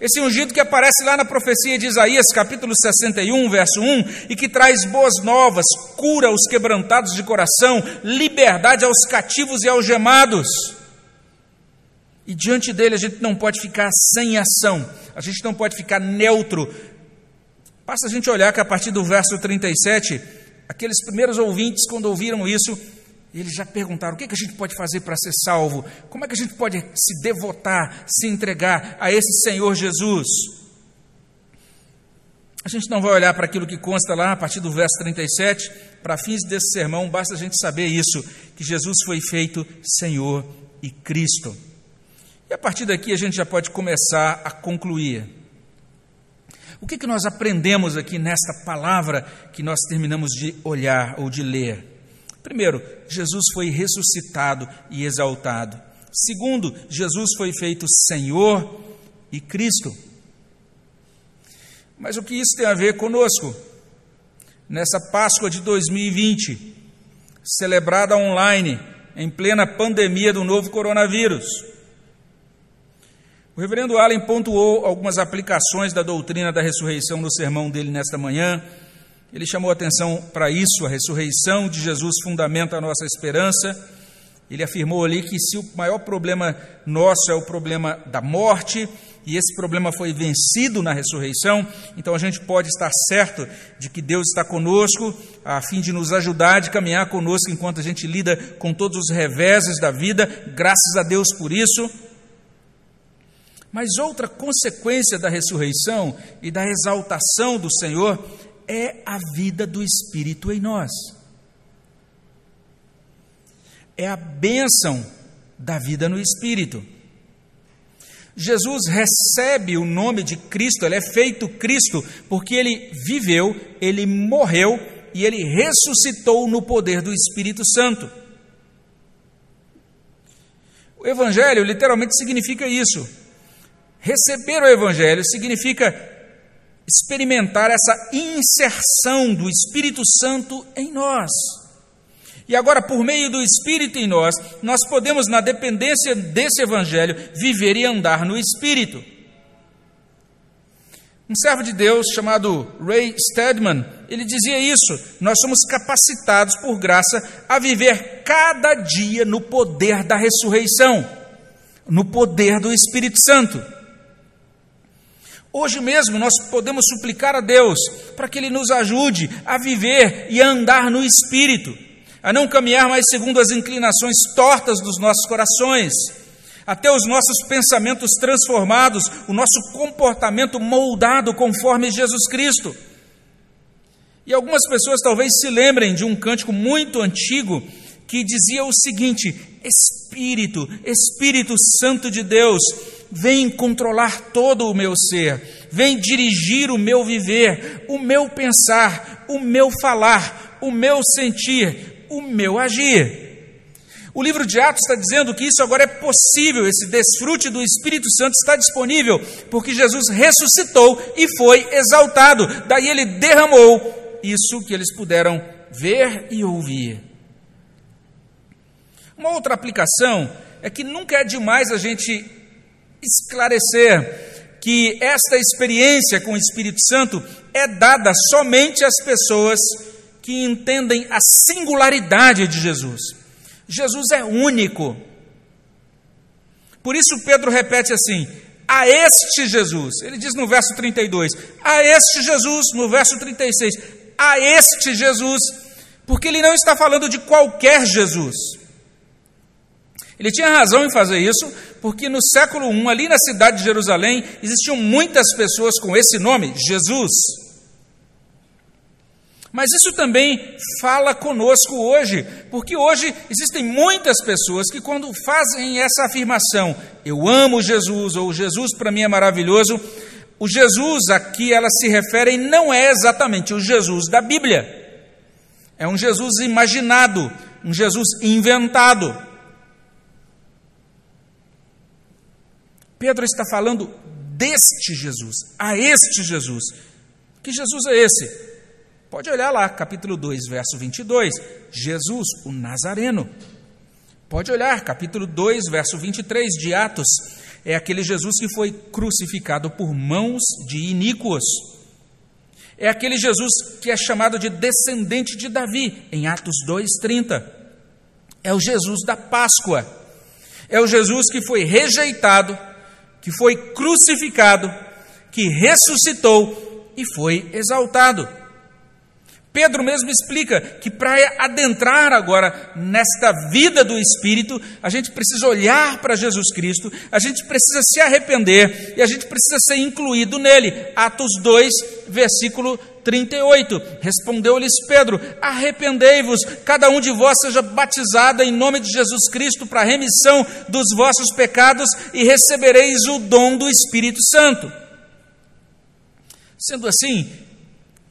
[0.00, 4.48] Esse ungido que aparece lá na profecia de Isaías, capítulo 61, verso 1, e que
[4.48, 5.64] traz boas novas,
[5.96, 10.46] cura os quebrantados de coração, liberdade aos cativos e algemados.
[12.26, 16.00] E diante dele a gente não pode ficar sem ação, a gente não pode ficar
[16.00, 16.72] neutro.
[17.86, 20.20] Basta a gente olhar que a partir do verso 37,
[20.68, 22.78] aqueles primeiros ouvintes, quando ouviram isso,
[23.34, 25.84] eles já perguntaram: o que, é que a gente pode fazer para ser salvo?
[26.08, 30.26] Como é que a gente pode se devotar, se entregar a esse Senhor Jesus?
[32.64, 35.70] A gente não vai olhar para aquilo que consta lá a partir do verso 37.
[36.02, 38.24] Para fins desse sermão, basta a gente saber isso:
[38.56, 40.44] que Jesus foi feito Senhor
[40.82, 41.56] e Cristo.
[42.48, 45.28] E a partir daqui a gente já pode começar a concluir.
[46.80, 51.42] O que, que nós aprendemos aqui nesta palavra que nós terminamos de olhar ou de
[51.42, 51.95] ler?
[52.46, 55.82] Primeiro, Jesus foi ressuscitado e exaltado.
[56.12, 58.84] Segundo, Jesus foi feito Senhor
[59.32, 59.92] e Cristo.
[61.98, 63.52] Mas o que isso tem a ver conosco?
[64.68, 66.72] Nessa Páscoa de 2020,
[67.42, 68.78] celebrada online,
[69.16, 71.46] em plena pandemia do novo coronavírus.
[73.56, 78.62] O reverendo Allen pontuou algumas aplicações da doutrina da ressurreição no sermão dele nesta manhã
[79.32, 83.74] Ele chamou atenção para isso, a ressurreição de Jesus fundamenta a nossa esperança.
[84.50, 88.88] Ele afirmou ali que se o maior problema nosso é o problema da morte,
[89.26, 94.00] e esse problema foi vencido na ressurreição, então a gente pode estar certo de que
[94.00, 95.12] Deus está conosco,
[95.44, 99.10] a fim de nos ajudar, de caminhar conosco enquanto a gente lida com todos os
[99.10, 101.90] reveses da vida, graças a Deus por isso.
[103.72, 108.24] Mas outra consequência da ressurreição e da exaltação do Senhor
[108.68, 110.90] é a vida do Espírito em nós.
[113.96, 115.04] É a bênção
[115.58, 116.84] da vida no Espírito.
[118.36, 124.78] Jesus recebe o nome de Cristo, ele é feito Cristo, porque ele viveu, ele morreu
[125.14, 128.10] e ele ressuscitou no poder do Espírito Santo.
[130.98, 133.08] O Evangelho literalmente significa isso.
[133.98, 136.15] Receber o Evangelho significa
[136.86, 141.30] experimentar essa inserção do Espírito Santo em nós.
[142.48, 147.76] E agora, por meio do Espírito em nós, nós podemos, na dependência desse Evangelho, viver
[147.76, 149.02] e andar no Espírito.
[151.28, 157.44] Um servo de Deus chamado Ray Stedman, ele dizia isso: nós somos capacitados por graça
[157.48, 161.04] a viver cada dia no poder da ressurreição,
[161.88, 163.60] no poder do Espírito Santo.
[165.58, 167.78] Hoje mesmo nós podemos suplicar a Deus
[168.14, 171.86] para que Ele nos ajude a viver e a andar no Espírito
[172.26, 175.92] a não caminhar mais segundo as inclinações tortas dos nossos corações,
[176.66, 182.74] até os nossos pensamentos transformados, o nosso comportamento moldado conforme Jesus Cristo.
[184.26, 187.62] E algumas pessoas talvez se lembrem de um cântico muito antigo
[188.08, 192.60] que dizia o seguinte: Espírito, Espírito Santo de Deus,
[193.10, 199.38] vem controlar todo o meu ser, vem dirigir o meu viver, o meu pensar, o
[199.38, 203.26] meu falar, o meu sentir, o meu agir.
[204.16, 208.10] O livro de Atos está dizendo que isso agora é possível, esse desfrute do Espírito
[208.16, 212.46] Santo está disponível, porque Jesus ressuscitou e foi exaltado.
[212.66, 216.98] Daí ele derramou isso que eles puderam ver e ouvir.
[219.18, 220.30] Uma outra aplicação
[220.62, 222.24] é que nunca é demais a gente
[223.06, 227.22] esclarecer que esta experiência com o Espírito Santo
[227.54, 229.58] é dada somente às pessoas
[230.20, 233.00] que entendem a singularidade de Jesus.
[233.68, 234.96] Jesus é único.
[236.82, 238.26] Por isso Pedro repete assim:
[238.66, 243.74] a este Jesus, ele diz no verso 32, a este Jesus, no verso 36,
[244.18, 245.40] a este Jesus,
[246.04, 248.34] porque ele não está falando de qualquer Jesus.
[250.18, 251.52] Ele tinha razão em fazer isso,
[251.86, 256.52] porque no século I, ali na cidade de Jerusalém, existiam muitas pessoas com esse nome,
[256.66, 257.12] Jesus.
[259.52, 266.06] Mas isso também fala conosco hoje, porque hoje existem muitas pessoas que, quando fazem essa
[266.06, 269.80] afirmação, eu amo Jesus, ou Jesus para mim é maravilhoso,
[270.40, 274.66] o Jesus a que elas se referem não é exatamente o Jesus da Bíblia.
[275.78, 277.30] É um Jesus imaginado,
[277.64, 279.25] um Jesus inventado.
[282.98, 283.92] Pedro está falando
[284.36, 286.64] deste Jesus, a este Jesus.
[287.42, 288.56] Que Jesus é esse?
[289.10, 291.34] Pode olhar lá, capítulo 2, verso 22,
[291.70, 293.28] Jesus, o Nazareno.
[294.28, 297.06] Pode olhar, capítulo 2, verso 23 de Atos,
[297.64, 301.42] é aquele Jesus que foi crucificado por mãos de iníquos.
[302.78, 307.42] É aquele Jesus que é chamado de descendente de Davi, em Atos 2:30.
[308.44, 309.84] É o Jesus da Páscoa.
[310.68, 312.56] É o Jesus que foi rejeitado,
[313.26, 314.72] que foi crucificado,
[315.32, 318.28] que ressuscitou e foi exaltado.
[319.52, 326.00] Pedro mesmo explica que para adentrar agora nesta vida do Espírito, a gente precisa olhar
[326.00, 330.72] para Jesus Cristo, a gente precisa se arrepender e a gente precisa ser incluído nele.
[330.94, 331.72] Atos 2,
[332.06, 333.80] versículo 38.
[334.00, 339.82] Respondeu-lhes Pedro: Arrependei-vos, cada um de vós seja batizado em nome de Jesus Cristo para
[339.82, 344.70] a remissão dos vossos pecados e recebereis o dom do Espírito Santo.
[346.58, 347.30] Sendo assim,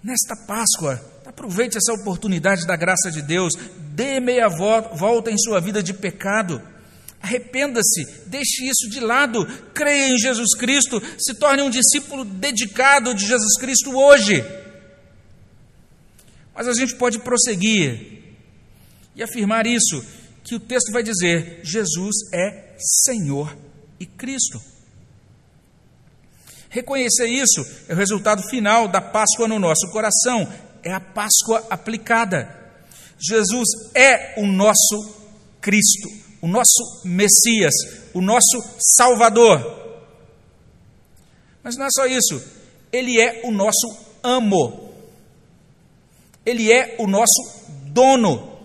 [0.01, 3.53] nesta Páscoa, Aproveite essa oportunidade da graça de Deus,
[3.93, 6.61] dê meia volta em sua vida de pecado.
[7.21, 13.25] Arrependa-se, deixe isso de lado, creia em Jesus Cristo, se torne um discípulo dedicado de
[13.25, 14.45] Jesus Cristo hoje.
[16.55, 18.23] Mas a gente pode prosseguir
[19.15, 20.03] e afirmar isso,
[20.43, 23.55] que o texto vai dizer: Jesus é Senhor
[23.99, 24.61] e Cristo.
[26.69, 30.47] Reconhecer isso é o resultado final da Páscoa no nosso coração,
[30.83, 32.63] é a Páscoa aplicada.
[33.17, 35.15] Jesus é o nosso
[35.61, 36.09] Cristo,
[36.41, 37.73] o nosso Messias,
[38.13, 38.61] o nosso
[38.97, 39.83] Salvador.
[41.63, 42.43] Mas não é só isso,
[42.91, 44.84] ele é o nosso amo,
[46.45, 48.55] ele é o nosso dono.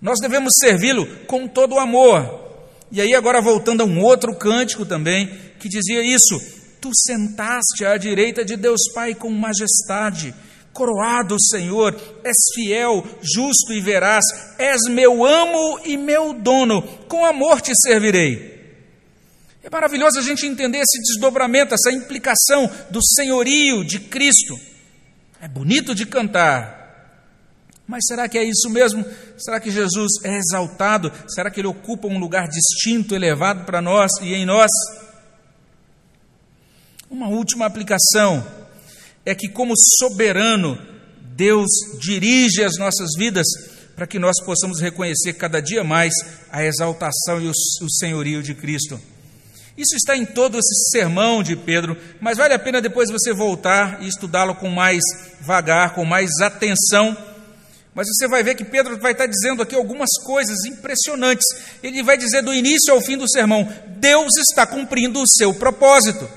[0.00, 2.42] Nós devemos servi-lo com todo o amor.
[2.90, 6.38] E aí, agora voltando a um outro cântico também, que dizia isso:
[6.80, 10.34] Tu sentaste à direita de Deus Pai com majestade,
[10.72, 14.24] coroado, Senhor, és fiel, justo e veraz,
[14.58, 18.52] és meu amo e meu dono, com amor te servirei.
[19.62, 24.73] É maravilhoso a gente entender esse desdobramento, essa implicação do senhorio de Cristo.
[25.44, 27.20] É bonito de cantar,
[27.86, 29.04] mas será que é isso mesmo?
[29.36, 31.12] Será que Jesus é exaltado?
[31.28, 34.70] Será que ele ocupa um lugar distinto, elevado para nós e em nós?
[37.10, 38.42] Uma última aplicação
[39.26, 40.78] é que, como soberano,
[41.36, 41.68] Deus
[42.00, 43.46] dirige as nossas vidas
[43.94, 46.14] para que nós possamos reconhecer cada dia mais
[46.50, 48.98] a exaltação e o, senhorio de Cristo.
[49.76, 54.02] Isso está em todo esse sermão de Pedro, mas vale a pena depois você voltar
[54.02, 55.02] e estudá-lo com mais
[55.40, 57.16] vagar, com mais atenção
[57.94, 61.46] mas você vai ver que Pedro vai estar dizendo aqui algumas coisas impressionantes.
[61.80, 66.28] Ele vai dizer do início ao fim do sermão: Deus está cumprindo o seu propósito.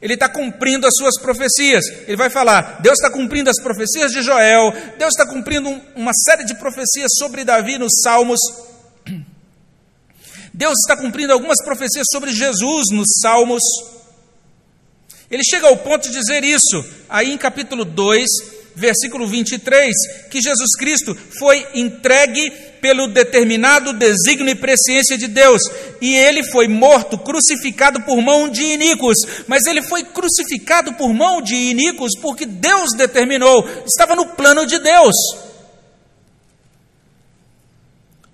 [0.00, 1.84] Ele está cumprindo as suas profecias.
[2.06, 6.44] Ele vai falar: Deus está cumprindo as profecias de Joel, Deus está cumprindo uma série
[6.44, 8.38] de profecias sobre Davi nos Salmos.
[10.56, 13.60] Deus está cumprindo algumas profecias sobre Jesus nos Salmos.
[15.30, 18.26] Ele chega ao ponto de dizer isso aí em capítulo 2,
[18.74, 19.92] versículo 23,
[20.30, 25.60] que Jesus Cristo foi entregue pelo determinado desígnio e presciência de Deus,
[26.00, 31.42] e ele foi morto, crucificado por mão de iníquos, mas ele foi crucificado por mão
[31.42, 35.14] de iníquos porque Deus determinou, estava no plano de Deus.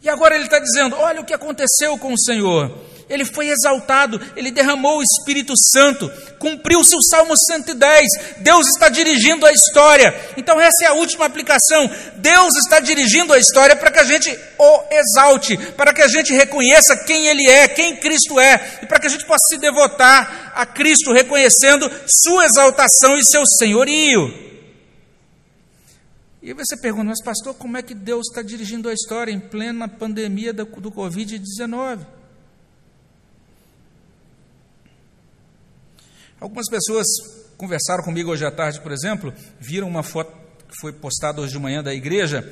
[0.03, 2.71] E agora ele está dizendo: olha o que aconteceu com o Senhor
[3.13, 8.03] ele foi exaltado, ele derramou o Espírito Santo, cumpriu-se o Salmo 110.
[8.39, 10.15] Deus está dirigindo a história.
[10.37, 11.91] Então, essa é a última aplicação.
[12.17, 16.33] Deus está dirigindo a história para que a gente o exalte, para que a gente
[16.33, 20.53] reconheça quem Ele é, quem Cristo é, e para que a gente possa se devotar
[20.55, 24.52] a Cristo, reconhecendo Sua exaltação e seu senhorio.
[26.43, 29.87] E você pergunta, mas pastor, como é que Deus está dirigindo a história em plena
[29.87, 32.05] pandemia do, do Covid-19?
[36.41, 37.07] Algumas pessoas
[37.57, 40.37] conversaram comigo hoje à tarde, por exemplo, viram uma foto
[40.69, 42.43] que foi postada hoje de manhã da igreja,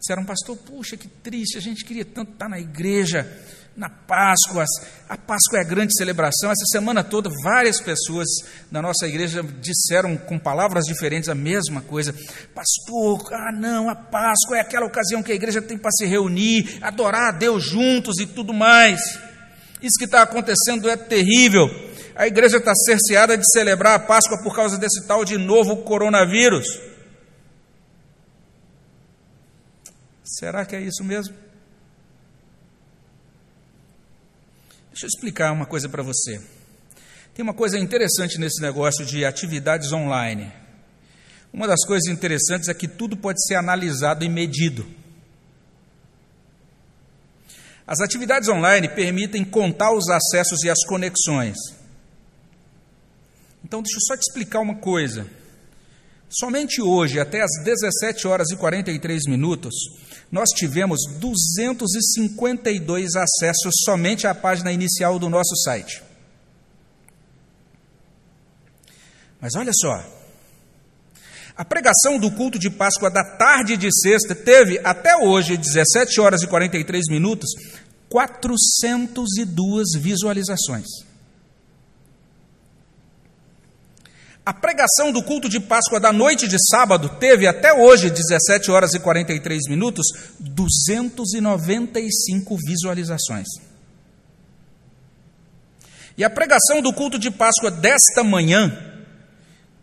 [0.00, 3.22] disseram, pastor, puxa, que triste, a gente queria tanto estar na igreja,
[3.78, 4.64] na Páscoa,
[5.08, 6.50] a Páscoa é a grande celebração.
[6.50, 8.26] Essa semana toda, várias pessoas
[8.72, 12.12] da nossa igreja disseram com palavras diferentes a mesma coisa.
[12.52, 16.80] Pastor, ah não, a Páscoa é aquela ocasião que a igreja tem para se reunir,
[16.82, 19.00] adorar a Deus juntos e tudo mais.
[19.80, 21.68] Isso que está acontecendo é terrível.
[22.16, 26.66] A igreja está cerceada de celebrar a Páscoa por causa desse tal de novo coronavírus.
[30.24, 31.47] Será que é isso mesmo?
[34.98, 36.40] Deixa eu explicar uma coisa para você.
[37.32, 40.52] Tem uma coisa interessante nesse negócio de atividades online.
[41.52, 44.84] Uma das coisas interessantes é que tudo pode ser analisado e medido.
[47.86, 51.56] As atividades online permitem contar os acessos e as conexões.
[53.64, 55.30] Então, deixa eu só te explicar uma coisa.
[56.28, 59.74] Somente hoje, até às 17 horas e 43 minutos,
[60.30, 66.02] nós tivemos 252 acessos somente à página inicial do nosso site.
[69.40, 70.04] Mas olha só,
[71.56, 76.42] a pregação do culto de Páscoa da tarde de sexta teve, até hoje, 17 horas
[76.42, 77.50] e 43 minutos,
[78.08, 81.07] 402 visualizações.
[84.48, 88.94] A pregação do culto de Páscoa da noite de sábado teve até hoje, 17 horas
[88.94, 90.06] e 43 minutos,
[90.40, 93.46] 295 visualizações.
[96.16, 99.04] E a pregação do culto de Páscoa desta manhã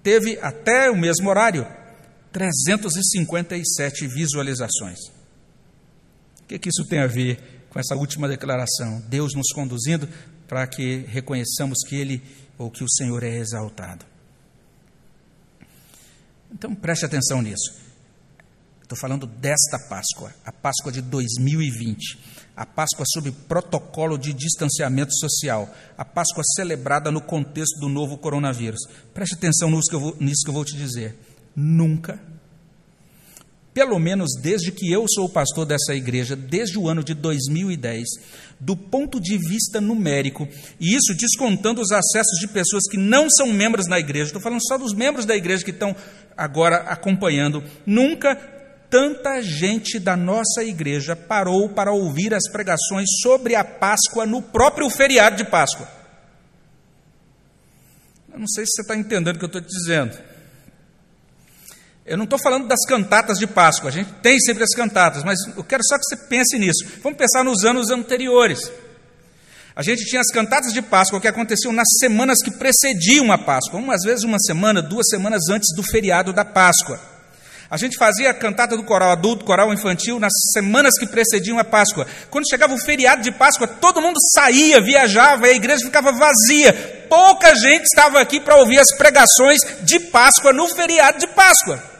[0.01, 1.67] teve até o mesmo horário
[2.31, 4.97] 357 visualizações.
[6.41, 8.99] O que, que isso tem a ver com essa última declaração?
[9.07, 10.09] Deus nos conduzindo
[10.47, 12.19] para que reconheçamos que Ele
[12.57, 14.14] ou que o Senhor é exaltado.
[16.51, 17.85] Então preste atenção nisso.
[18.85, 22.19] Estou falando desta Páscoa, a Páscoa de 2020,
[22.55, 25.67] a Páscoa sob protocolo de distanciamento social,
[25.97, 28.81] a Páscoa celebrada no contexto do novo coronavírus.
[29.11, 31.17] Preste atenção nisso que eu vou, que eu vou te dizer.
[31.55, 32.19] Nunca.
[33.73, 38.05] Pelo menos desde que eu sou pastor dessa igreja, desde o ano de 2010,
[38.57, 40.47] do ponto de vista numérico,
[40.79, 44.65] e isso descontando os acessos de pessoas que não são membros da igreja, estou falando
[44.65, 45.93] só dos membros da igreja que estão
[46.37, 48.35] agora acompanhando, nunca
[48.89, 54.89] tanta gente da nossa igreja parou para ouvir as pregações sobre a Páscoa no próprio
[54.89, 55.87] feriado de Páscoa.
[58.31, 60.17] Eu não sei se você está entendendo o que eu estou te dizendo.
[62.05, 65.39] Eu não estou falando das cantatas de Páscoa, a gente tem sempre as cantatas, mas
[65.57, 66.85] eu quero só que você pense nisso.
[67.01, 68.71] Vamos pensar nos anos anteriores.
[69.75, 73.77] A gente tinha as cantatas de Páscoa que aconteciam nas semanas que precediam a Páscoa,
[73.77, 76.97] umas vezes uma semana, duas semanas antes do feriado da Páscoa.
[77.69, 81.63] A gente fazia a cantata do coral adulto, coral infantil, nas semanas que precediam a
[81.65, 82.07] Páscoa.
[82.29, 87.05] Quando chegava o feriado de Páscoa, todo mundo saía, viajava, e a igreja ficava vazia.
[87.09, 91.94] Pouca gente estava aqui para ouvir as pregações de Páscoa no feriado de Páscoa.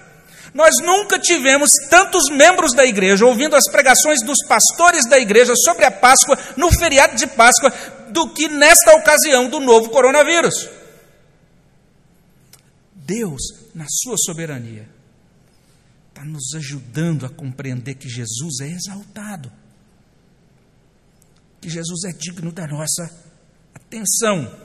[0.56, 5.84] Nós nunca tivemos tantos membros da igreja ouvindo as pregações dos pastores da igreja sobre
[5.84, 7.70] a Páscoa no feriado de Páscoa
[8.10, 10.70] do que nesta ocasião do novo coronavírus.
[12.96, 13.42] Deus,
[13.76, 14.88] na sua soberania,
[16.08, 19.52] está nos ajudando a compreender que Jesus é exaltado,
[21.60, 23.12] que Jesus é digno da nossa
[23.74, 24.58] atenção.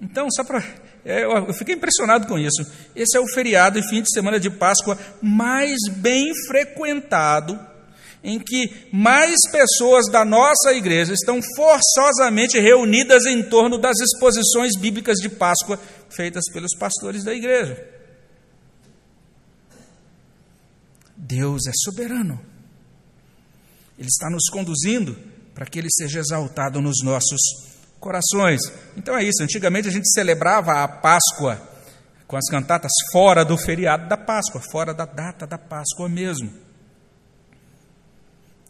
[0.00, 2.66] Então, só para eu fiquei impressionado com isso.
[2.94, 7.58] Esse é o feriado e fim de semana de Páscoa mais bem frequentado,
[8.24, 15.18] em que mais pessoas da nossa igreja estão forçosamente reunidas em torno das exposições bíblicas
[15.18, 15.78] de Páscoa
[16.10, 17.86] feitas pelos pastores da igreja.
[21.16, 22.40] Deus é soberano.
[23.96, 25.16] Ele está nos conduzindo
[25.54, 27.40] para que ele seja exaltado nos nossos
[28.00, 28.60] corações.
[28.96, 29.42] Então é isso.
[29.42, 31.60] Antigamente a gente celebrava a Páscoa
[32.26, 36.52] com as cantatas fora do feriado da Páscoa, fora da data da Páscoa mesmo.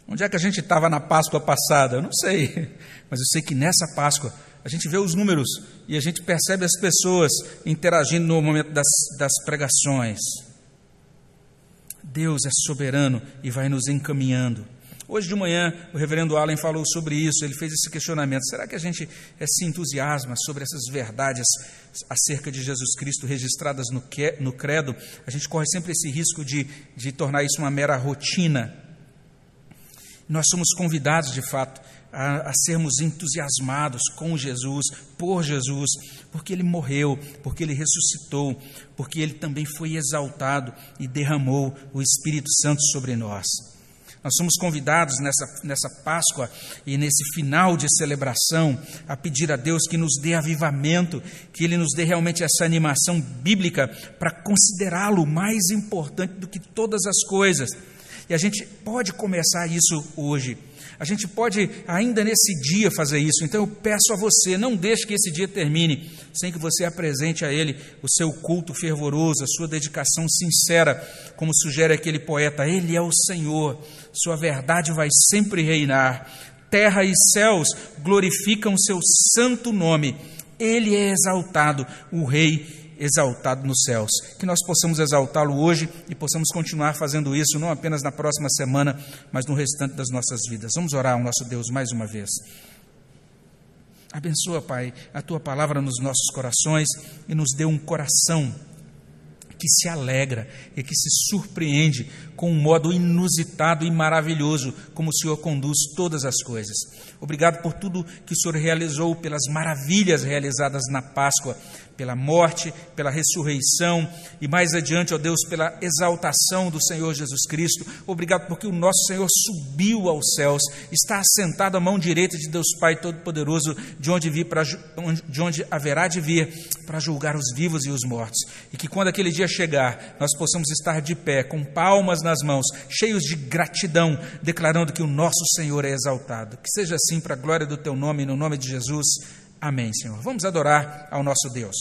[0.08, 1.96] Onde é que a gente estava na Páscoa passada?
[1.96, 2.76] Eu não sei,
[3.10, 4.32] mas eu sei que nessa Páscoa
[4.64, 5.48] a gente vê os números
[5.88, 7.32] e a gente percebe as pessoas
[7.64, 8.86] interagindo no momento das,
[9.18, 10.18] das pregações.
[12.02, 14.66] Deus é soberano e vai nos encaminhando.
[15.08, 18.74] Hoje de manhã, o reverendo Allen falou sobre isso, ele fez esse questionamento: será que
[18.74, 21.46] a gente eh, se entusiasma sobre essas verdades
[22.10, 24.02] acerca de Jesus Cristo registradas no,
[24.40, 24.96] no credo?
[25.24, 26.64] A gente corre sempre esse risco de,
[26.96, 28.74] de tornar isso uma mera rotina.
[30.28, 31.80] Nós somos convidados, de fato,
[32.12, 34.86] a, a, sermos entusiasmados com Jesus,
[35.16, 35.90] por Jesus,
[36.32, 38.60] porque Ele morreu, porque Ele ressuscitou,
[38.96, 43.46] porque Ele também foi exaltado e derramou o Espírito Santo sobre nós.
[44.22, 46.50] Nós somos convidados nessa, nessa Páscoa
[46.84, 51.76] e nesse final de celebração a pedir a Deus que nos dê avivamento, que Ele
[51.76, 53.88] nos dê realmente essa animação bíblica
[54.18, 57.70] para considerá-lo mais importante do que todas as coisas.
[58.28, 60.58] E a gente pode começar isso hoje.
[60.98, 63.44] A gente pode ainda nesse dia fazer isso.
[63.44, 67.44] Então eu peço a você, não deixe que esse dia termine sem que você apresente
[67.44, 70.96] a Ele o seu culto fervoroso, a sua dedicação sincera,
[71.36, 72.66] como sugere aquele poeta.
[72.66, 73.82] Ele é o Senhor,
[74.12, 76.30] Sua verdade vai sempre reinar.
[76.70, 77.68] Terra e céus
[78.02, 78.98] glorificam seu
[79.34, 80.16] santo nome.
[80.58, 84.10] Ele é exaltado, o Rei exaltado nos céus.
[84.38, 88.98] Que nós possamos exaltá-lo hoje e possamos continuar fazendo isso, não apenas na próxima semana,
[89.32, 90.72] mas no restante das nossas vidas.
[90.74, 92.30] Vamos orar ao nosso Deus mais uma vez.
[94.12, 96.88] Abençoa, Pai, a tua palavra nos nossos corações
[97.28, 98.54] e nos dê um coração
[99.58, 105.14] que se alegra e que se surpreende com um modo inusitado e maravilhoso como o
[105.14, 106.76] Senhor conduz todas as coisas.
[107.20, 111.56] Obrigado por tudo que o Senhor realizou, pelas maravilhas realizadas na Páscoa
[111.96, 114.08] pela morte, pela ressurreição
[114.40, 117.86] e mais adiante, ó Deus, pela exaltação do Senhor Jesus Cristo.
[118.06, 122.66] Obrigado porque o nosso Senhor subiu aos céus, está assentado à mão direita de Deus
[122.78, 124.46] Pai Todo-Poderoso, de onde vir
[125.28, 126.52] de onde haverá de vir
[126.86, 128.38] para julgar os vivos e os mortos.
[128.72, 132.66] E que quando aquele dia chegar, nós possamos estar de pé, com palmas nas mãos,
[132.88, 136.56] cheios de gratidão, declarando que o nosso Senhor é exaltado.
[136.56, 139.06] Que seja assim para a glória do teu nome, no nome de Jesus.
[139.60, 140.18] Amém, Senhor.
[140.20, 141.76] Vamos adorar ao nosso Deus.